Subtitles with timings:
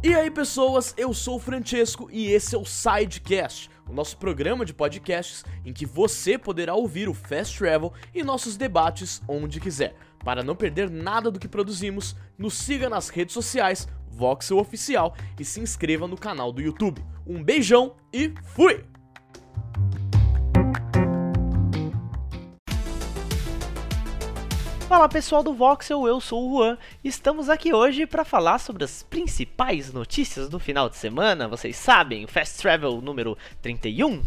[0.00, 4.64] E aí pessoas, eu sou o Francesco e esse é o Sidecast, o nosso programa
[4.64, 9.96] de podcasts em que você poderá ouvir o Fast Travel e nossos debates onde quiser.
[10.24, 15.44] Para não perder nada do que produzimos, nos siga nas redes sociais, Voxel Oficial e
[15.44, 17.04] se inscreva no canal do YouTube.
[17.26, 18.84] Um beijão e fui!
[24.88, 26.78] Fala pessoal do Voxel, eu sou o Juan.
[27.04, 31.46] Estamos aqui hoje para falar sobre as principais notícias do final de semana.
[31.46, 34.22] Vocês sabem, Fast Travel número 31.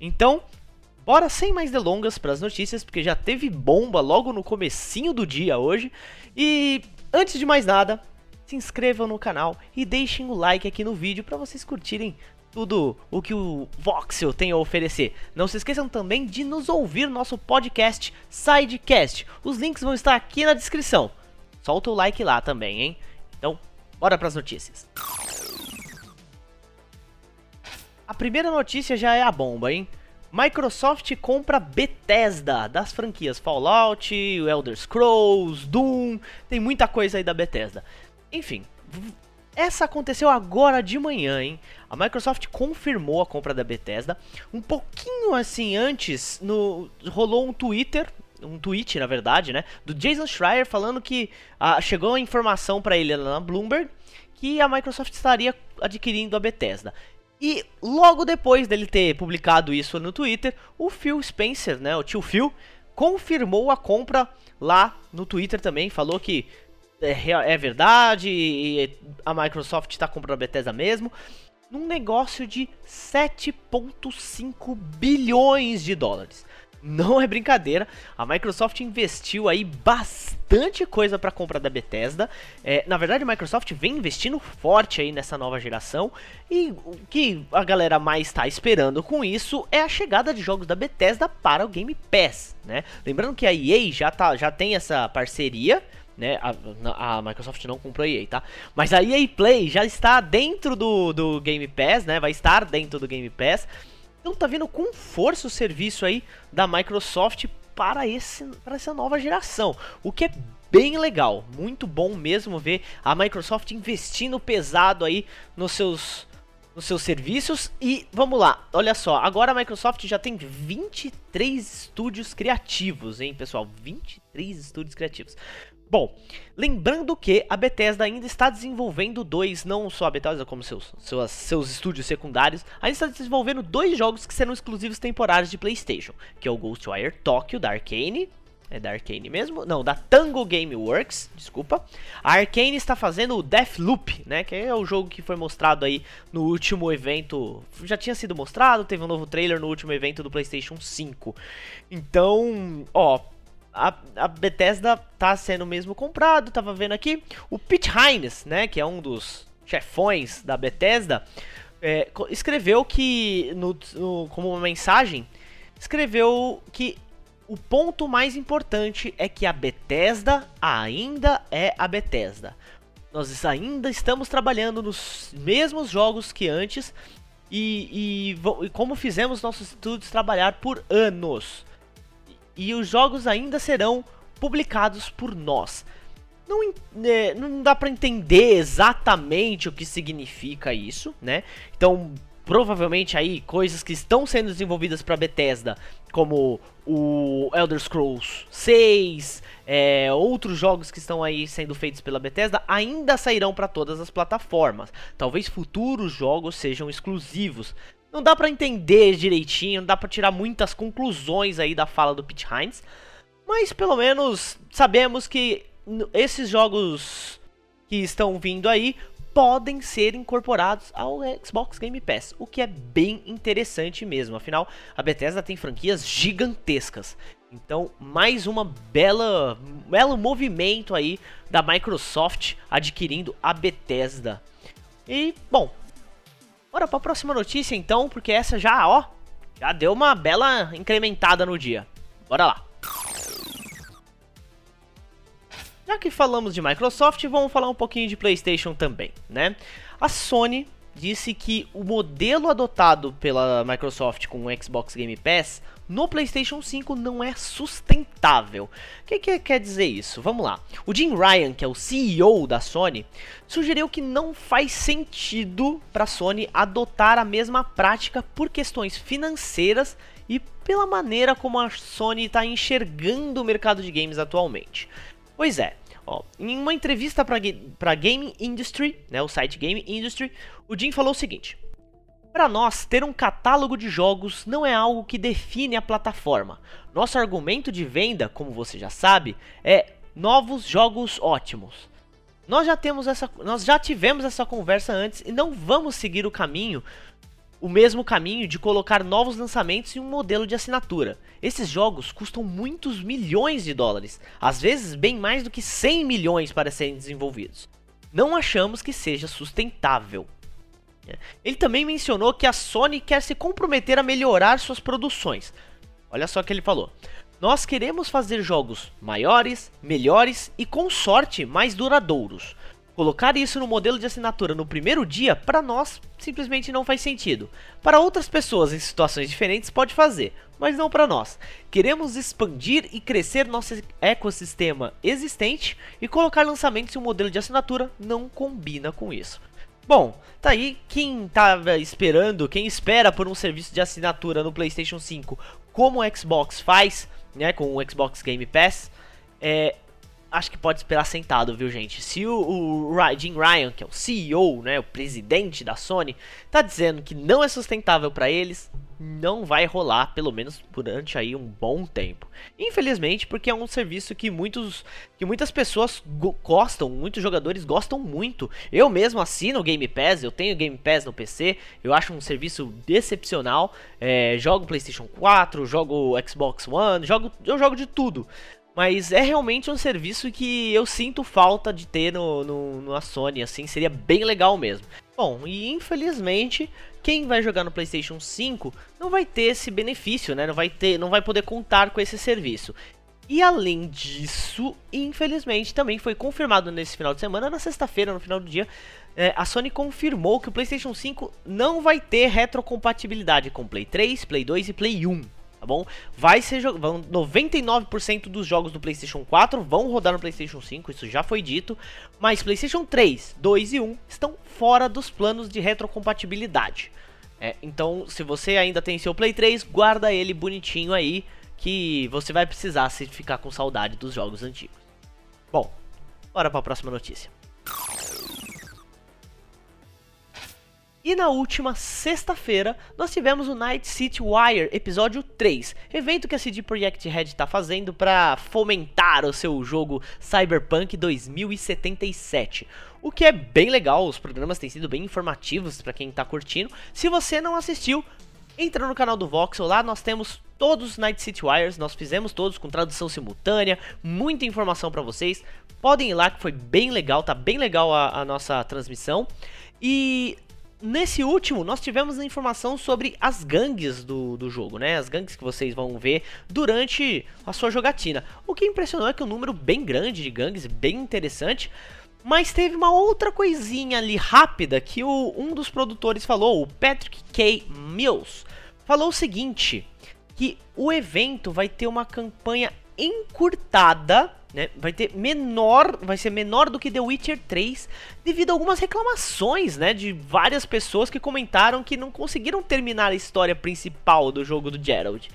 [0.00, 0.42] Então,
[1.06, 5.24] bora sem mais delongas para as notícias, porque já teve bomba logo no comecinho do
[5.24, 5.92] dia hoje.
[6.36, 6.82] E
[7.12, 8.02] antes de mais nada,
[8.44, 12.16] se inscrevam no canal e deixem o like aqui no vídeo para vocês curtirem
[12.52, 15.14] tudo o que o Voxel tem a oferecer.
[15.34, 19.26] Não se esqueçam também de nos ouvir no nosso podcast Sidecast.
[19.44, 21.10] Os links vão estar aqui na descrição.
[21.62, 22.96] Solta o like lá também, hein?
[23.38, 23.58] Então,
[23.98, 24.88] bora para as notícias.
[28.06, 29.86] A primeira notícia já é a bomba, hein?
[30.32, 37.84] Microsoft compra Bethesda das franquias Fallout, Elder Scrolls, Doom, tem muita coisa aí da Bethesda.
[38.32, 38.64] Enfim,
[39.60, 41.60] essa aconteceu agora de manhã, hein?
[41.88, 44.16] A Microsoft confirmou a compra da Bethesda.
[44.52, 48.08] Um pouquinho assim antes, no rolou um Twitter,
[48.42, 52.96] um tweet, na verdade, né, do Jason Schreier falando que ah, chegou a informação para
[52.96, 53.88] ele lá na Bloomberg
[54.34, 56.94] que a Microsoft estaria adquirindo a Bethesda.
[57.38, 62.22] E logo depois dele ter publicado isso no Twitter, o Phil Spencer, né, o tio
[62.22, 62.52] Phil,
[62.94, 64.28] confirmou a compra
[64.60, 66.46] lá no Twitter também, falou que
[67.00, 71.10] é, é verdade e a Microsoft está comprando a Bethesda mesmo,
[71.70, 76.44] num negócio de 7,5 bilhões de dólares.
[76.82, 82.28] Não é brincadeira, a Microsoft investiu aí bastante coisa para compra da Bethesda.
[82.64, 86.10] É, na verdade, a Microsoft vem investindo forte aí nessa nova geração
[86.50, 90.66] e o que a galera mais está esperando com isso é a chegada de jogos
[90.66, 92.82] da Bethesda para o Game Pass, né?
[93.04, 95.82] Lembrando que a EA já, tá, já tem essa parceria
[96.20, 96.38] né?
[96.42, 98.42] A, a, Microsoft não comprou a EA, tá?
[98.74, 102.20] Mas a EA Play já está dentro do, do Game Pass, né?
[102.20, 103.66] Vai estar dentro do Game Pass.
[104.20, 106.22] Então tá vindo com força o serviço aí
[106.52, 109.74] da Microsoft para, esse, para essa nova geração.
[110.02, 110.32] O que é
[110.70, 115.26] bem legal, muito bom mesmo ver a Microsoft investindo pesado aí
[115.56, 116.28] nos seus
[116.74, 122.32] nos seus serviços e vamos lá, olha só, agora a Microsoft já tem 23 estúdios
[122.32, 123.66] criativos, hein, pessoal?
[123.82, 125.36] 23 estúdios criativos.
[125.90, 126.14] Bom,
[126.56, 131.30] lembrando que a Bethesda ainda está desenvolvendo dois, não só a Bethesda como seus, seus,
[131.32, 136.46] seus estúdios secundários, ainda está desenvolvendo dois jogos que serão exclusivos temporários de PlayStation, que
[136.46, 138.28] é o Ghostwire Tokyo da Arcane,
[138.70, 139.66] é da Arcane mesmo?
[139.66, 141.84] Não, da Tango Gameworks, desculpa.
[142.22, 146.04] A Arcane está fazendo o Deathloop, né, que é o jogo que foi mostrado aí
[146.32, 150.30] no último evento, já tinha sido mostrado, teve um novo trailer no último evento do
[150.30, 151.34] PlayStation 5.
[151.90, 153.18] Então, ó,
[153.80, 153.94] a,
[154.24, 157.22] a Bethesda tá sendo mesmo comprado, tava vendo aqui.
[157.48, 161.24] O Pete Hines, né, que é um dos chefões da Bethesda,
[161.80, 165.26] é, escreveu que, no, no, como uma mensagem,
[165.78, 166.98] escreveu que
[167.48, 172.54] o ponto mais importante é que a Bethesda ainda é a Bethesda.
[173.12, 176.94] Nós ainda estamos trabalhando nos mesmos jogos que antes
[177.50, 181.64] e, e, e como fizemos nossos estudos trabalhar por anos
[182.60, 184.04] e os jogos ainda serão
[184.38, 185.82] publicados por nós.
[186.46, 191.42] Não, é, não dá para entender exatamente o que significa isso, né?
[191.74, 192.12] Então,
[192.44, 195.74] provavelmente aí coisas que estão sendo desenvolvidas para Bethesda,
[196.12, 202.62] como o Elder Scrolls 6, é, outros jogos que estão aí sendo feitos pela Bethesda,
[202.68, 204.92] ainda sairão para todas as plataformas.
[205.16, 207.74] Talvez futuros jogos sejam exclusivos.
[208.12, 212.24] Não dá para entender direitinho, não dá para tirar muitas conclusões aí da fala do
[212.24, 212.82] Pete Hines,
[213.46, 215.66] mas pelo menos sabemos que
[216.12, 217.40] esses jogos
[217.88, 218.96] que estão vindo aí
[219.32, 224.36] podem ser incorporados ao Xbox Game Pass, o que é bem interessante mesmo.
[224.36, 227.16] Afinal, a Bethesda tem franquias gigantescas.
[227.52, 229.58] Então, mais uma bela,
[229.88, 231.18] belo movimento aí
[231.50, 234.42] da Microsoft adquirindo a Bethesda.
[235.08, 235.72] E, bom,
[236.70, 239.04] Bora para a próxima notícia então, porque essa já, ó,
[239.58, 241.86] já deu uma bela incrementada no dia.
[242.28, 242.64] Bora lá.
[245.86, 249.56] Já que falamos de Microsoft, vamos falar um pouquinho de PlayStation também, né?
[250.00, 256.06] A Sony disse que o modelo adotado pela Microsoft com o Xbox Game Pass no
[256.06, 258.70] PlayStation 5 não é sustentável.
[259.02, 260.22] O que, que quer dizer isso?
[260.22, 260.60] Vamos lá.
[260.86, 263.04] O Jim Ryan, que é o CEO da Sony,
[263.48, 269.96] sugeriu que não faz sentido para a Sony adotar a mesma prática por questões financeiras
[270.28, 274.88] e pela maneira como a Sony está enxergando o mercado de games atualmente.
[275.36, 275.74] Pois é,
[276.06, 280.30] ó, em uma entrevista para Game Industry, né, o site Game Industry,
[280.68, 281.58] o Jim falou o seguinte:
[282.32, 286.60] para nós, ter um catálogo de jogos não é algo que define a plataforma.
[286.94, 291.88] Nosso argumento de venda, como você já sabe, é novos jogos ótimos.
[292.46, 296.30] Nós já, temos essa, nós já tivemos essa conversa antes e não vamos seguir o
[296.30, 296.82] caminho,
[297.60, 301.18] o mesmo caminho de colocar novos lançamentos em um modelo de assinatura.
[301.42, 306.52] Esses jogos custam muitos milhões de dólares, às vezes bem mais do que 100 milhões
[306.52, 307.68] para serem desenvolvidos.
[308.12, 310.26] Não achamos que seja sustentável.
[311.44, 315.52] Ele também mencionou que a Sony quer se comprometer a melhorar suas produções.
[316.10, 316.92] Olha só o que ele falou.
[317.40, 322.54] Nós queremos fazer jogos maiores, melhores e com sorte mais duradouros.
[322.94, 327.48] Colocar isso no modelo de assinatura no primeiro dia, para nós, simplesmente não faz sentido.
[327.82, 331.38] Para outras pessoas em situações diferentes pode fazer, mas não para nós.
[331.70, 337.90] Queremos expandir e crescer nosso ecossistema existente e colocar lançamentos em um modelo de assinatura
[337.98, 339.40] não combina com isso.
[339.90, 345.00] Bom, tá aí quem tava esperando, quem espera por um serviço de assinatura no PlayStation
[345.00, 345.36] 5,
[345.72, 348.88] como o Xbox faz, né, com o Xbox Game Pass,
[349.40, 349.74] é,
[350.30, 352.00] acho que pode esperar sentado, viu, gente?
[352.00, 356.14] Se o, o Jim Ryan, que é o CEO, né, o presidente da Sony,
[356.52, 358.70] tá dizendo que não é sustentável para eles,
[359.00, 362.28] não vai rolar, pelo menos durante aí um bom tempo.
[362.58, 364.84] Infelizmente, porque é um serviço que muitos
[365.16, 366.02] que muitas pessoas
[366.42, 368.50] gostam, muitos jogadores gostam muito.
[368.70, 372.20] Eu mesmo assino o Game Pass, eu tenho Game Pass no PC, eu acho um
[372.20, 373.72] serviço excepcional.
[373.98, 378.26] É, jogo PlayStation 4, jogo Xbox One, jogo, eu jogo de tudo.
[378.76, 383.42] Mas é realmente um serviço que eu sinto falta de ter no, no, no Sony,
[383.42, 384.86] assim, seria bem legal mesmo.
[385.16, 386.70] Bom, e infelizmente,
[387.02, 390.46] quem vai jogar no PlayStation 5 não vai ter esse benefício, né?
[390.46, 392.74] Não vai ter, não vai poder contar com esse serviço.
[393.28, 398.40] E além disso, infelizmente, também foi confirmado nesse final de semana, na sexta-feira, no final
[398.40, 398.66] do dia,
[399.16, 404.24] é, a Sony confirmou que o PlayStation 5 não vai ter retrocompatibilidade com Play 3,
[404.24, 405.39] Play 2 e Play 1 tá
[405.70, 405.86] bom?
[406.16, 411.06] Vai ser vão 99% dos jogos do PlayStation 4 vão rodar no PlayStation 5, isso
[411.08, 411.78] já foi dito,
[412.18, 416.90] mas PlayStation 3, 2 e 1 estão fora dos planos de retrocompatibilidade.
[417.40, 421.24] É, então, se você ainda tem seu Play 3, guarda ele bonitinho aí,
[421.56, 424.76] que você vai precisar se ficar com saudade dos jogos antigos.
[425.52, 425.72] Bom,
[426.34, 427.30] bora para a próxima notícia.
[431.10, 436.38] E na última sexta-feira, nós tivemos o Night City Wire episódio 3, evento que a
[436.38, 442.64] CD Projekt Red está fazendo para fomentar o seu jogo Cyberpunk 2077.
[443.02, 446.70] O que é bem legal, os programas têm sido bem informativos para quem está curtindo.
[446.94, 448.04] Se você não assistiu,
[448.56, 452.32] entra no canal do Voxel, lá nós temos todos os Night City Wires, nós fizemos
[452.32, 455.42] todos com tradução simultânea, muita informação para vocês.
[455.82, 459.26] Podem ir lá que foi bem legal, tá bem legal a, a nossa transmissão.
[459.82, 460.38] E
[460.82, 464.96] Nesse último, nós tivemos a informação sobre as gangues do, do jogo, né?
[464.96, 468.24] As gangues que vocês vão ver durante a sua jogatina.
[468.46, 471.70] O que impressionou é que o um número bem grande de gangues, bem interessante.
[472.24, 477.22] Mas teve uma outra coisinha ali rápida que o, um dos produtores falou, o Patrick
[477.30, 477.62] K.
[477.68, 478.46] Mills,
[478.86, 479.86] falou o seguinte:
[480.34, 484.68] que o evento vai ter uma campanha encurtada né?
[484.76, 487.88] Vai ter menor, vai ser menor do que The Witcher 3,
[488.24, 493.14] devido a algumas reclamações, né, de várias pessoas que comentaram que não conseguiram terminar a
[493.14, 495.28] história principal do jogo do Gerald.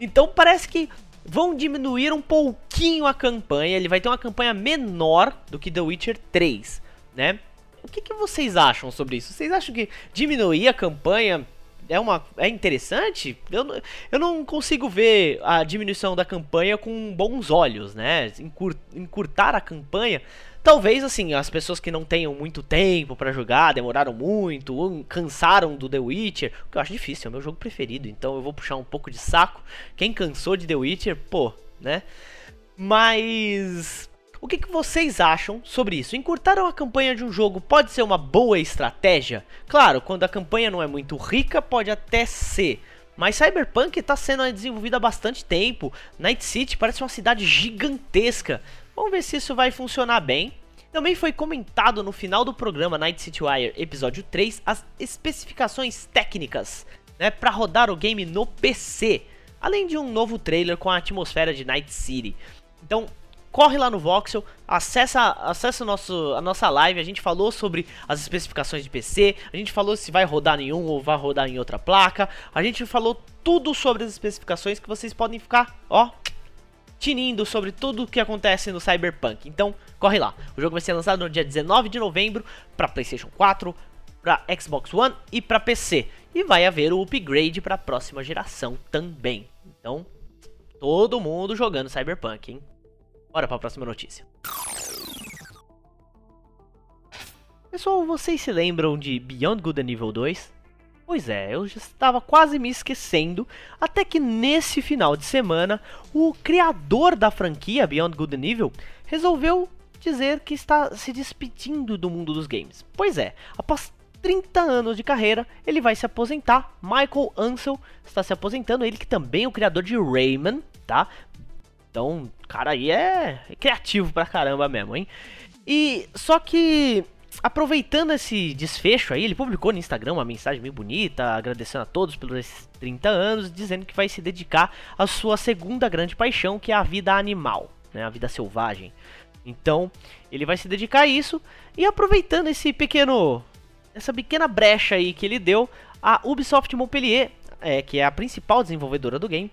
[0.00, 0.88] Então parece que
[1.24, 5.80] vão diminuir um pouquinho a campanha, ele vai ter uma campanha menor do que The
[5.80, 6.82] Witcher 3,
[7.14, 7.38] né?
[7.82, 9.32] O que, que vocês acham sobre isso?
[9.32, 11.46] Vocês acham que diminuir a campanha
[11.88, 13.66] é, uma, é interessante, eu,
[14.12, 18.32] eu não consigo ver a diminuição da campanha com bons olhos, né?
[18.38, 20.20] Encur, encurtar a campanha.
[20.62, 25.88] Talvez, assim, as pessoas que não tenham muito tempo para jogar, demoraram muito, cansaram do
[25.88, 28.52] The Witcher, o que eu acho difícil, é o meu jogo preferido, então eu vou
[28.52, 29.62] puxar um pouco de saco.
[29.96, 32.02] Quem cansou de The Witcher, pô, né?
[32.76, 34.07] Mas
[34.40, 36.14] o que, que, vocês acham sobre isso?
[36.14, 39.44] Encurtar a campanha de um jogo pode ser uma boa estratégia?
[39.66, 42.80] Claro, quando a campanha não é muito rica, pode até ser.
[43.16, 45.92] Mas Cyberpunk está sendo desenvolvido há bastante tempo.
[46.16, 48.62] Night City parece uma cidade gigantesca.
[48.94, 50.52] Vamos ver se isso vai funcionar bem.
[50.92, 56.86] Também foi comentado no final do programa Night City Wire episódio 3 as especificações técnicas
[57.18, 59.22] né, para rodar o game no PC,
[59.60, 62.36] além de um novo trailer com a atmosfera de Night City.
[62.82, 63.06] Então,
[63.58, 68.20] corre lá no Voxel, acessa, acessa nosso, a nossa live, a gente falou sobre as
[68.20, 71.58] especificações de PC, a gente falou se vai rodar em um ou vai rodar em
[71.58, 76.10] outra placa, a gente falou tudo sobre as especificações que vocês podem ficar, ó,
[77.00, 79.48] tinindo sobre tudo o que acontece no Cyberpunk.
[79.48, 80.34] Então, corre lá.
[80.56, 82.44] O jogo vai ser lançado no dia 19 de novembro
[82.76, 83.74] para PlayStation 4,
[84.22, 86.06] para Xbox One e para PC.
[86.32, 89.48] E vai haver o upgrade para a próxima geração também.
[89.66, 90.06] Então,
[90.78, 92.62] todo mundo jogando Cyberpunk, hein?
[93.30, 94.26] Bora para a próxima notícia.
[97.70, 100.52] Pessoal, vocês se lembram de Beyond Good and Evil 2?
[101.06, 103.46] Pois é, eu já estava quase me esquecendo,
[103.80, 105.80] até que nesse final de semana,
[106.12, 108.72] o criador da franquia Beyond Good and Evil
[109.06, 109.68] resolveu
[110.00, 112.84] dizer que está se despedindo do mundo dos games.
[112.94, 116.76] Pois é, após 30 anos de carreira, ele vai se aposentar.
[116.82, 121.08] Michael Ansel está se aposentando, ele que também é o criador de Rayman, tá?
[121.98, 125.04] Então, cara aí é criativo pra caramba mesmo, hein?
[125.66, 127.04] E só que
[127.42, 132.14] aproveitando esse desfecho aí, ele publicou no Instagram uma mensagem bem bonita, agradecendo a todos
[132.14, 136.74] pelos 30 anos, dizendo que vai se dedicar à sua segunda grande paixão, que é
[136.76, 138.92] a vida animal, né, a vida selvagem.
[139.44, 139.90] Então,
[140.30, 141.42] ele vai se dedicar a isso
[141.76, 143.42] e aproveitando esse pequeno
[143.92, 145.68] essa pequena brecha aí que ele deu,
[146.00, 149.50] a Ubisoft Montpellier, é, que é a principal desenvolvedora do game,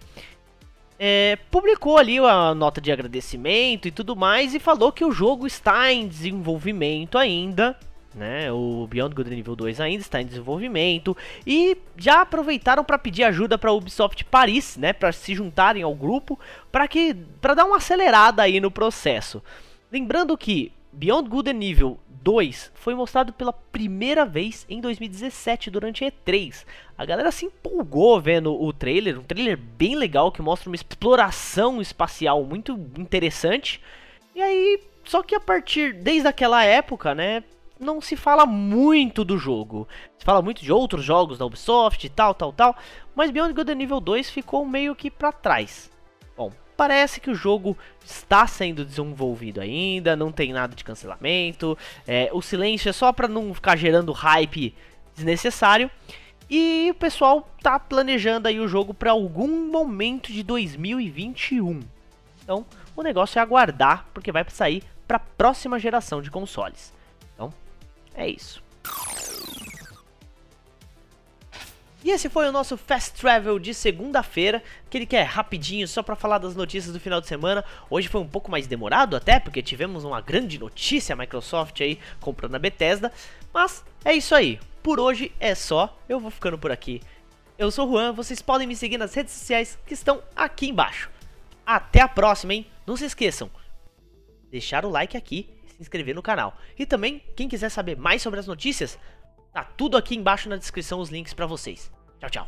[0.99, 5.45] é, publicou ali a nota de agradecimento e tudo mais e falou que o jogo
[5.45, 7.77] está em desenvolvimento ainda.
[8.13, 13.25] Né, o Beyond Good Nível 2 ainda está em desenvolvimento e já aproveitaram para pedir
[13.25, 16.39] ajuda para a Ubisoft Paris, né, para se juntarem ao grupo,
[16.71, 19.43] para que para dar uma acelerada aí no processo.
[19.91, 26.05] Lembrando que Beyond Good and Evil 2 foi mostrado pela primeira vez em 2017 durante
[26.05, 26.65] E3.
[26.97, 31.81] A galera se empolgou vendo o trailer, um trailer bem legal que mostra uma exploração
[31.81, 33.81] espacial muito interessante.
[34.33, 37.43] E aí, só que a partir desde aquela época, né,
[37.77, 39.85] não se fala muito do jogo.
[40.17, 42.75] Se fala muito de outros jogos da Ubisoft e tal, tal, tal,
[43.13, 45.91] mas Beyond Good and Evil 2 ficou meio que para trás.
[46.77, 51.77] Parece que o jogo está sendo desenvolvido ainda, não tem nada de cancelamento.
[52.05, 54.75] É, o silêncio é só para não ficar gerando hype
[55.15, 55.89] desnecessário.
[56.50, 61.82] E o pessoal tá planejando aí o jogo para algum momento de 2021.
[62.44, 62.65] Então,
[62.96, 66.94] o negócio é aguardar, porque vai sair para a próxima geração de consoles.
[67.34, 67.51] Então,
[68.13, 68.63] é isso.
[72.05, 76.15] E esse foi o nosso Fast Travel de segunda-feira, aquele que é rapidinho só para
[76.15, 77.65] falar das notícias do final de semana.
[77.89, 81.97] Hoje foi um pouco mais demorado até, porque tivemos uma grande notícia, a Microsoft aí
[82.21, 83.12] comprando a Bethesda.
[83.51, 87.01] Mas é isso aí, por hoje é só, eu vou ficando por aqui.
[87.57, 91.09] Eu sou o Juan, vocês podem me seguir nas redes sociais que estão aqui embaixo.
[91.65, 92.67] Até a próxima, hein?
[92.85, 93.50] Não se esqueçam,
[94.51, 96.57] deixar o like aqui se inscrever no canal.
[96.77, 98.97] E também, quem quiser saber mais sobre as notícias,
[99.55, 101.89] tá tudo aqui embaixo na descrição os links para vocês.
[102.19, 102.47] Tchau, tchau.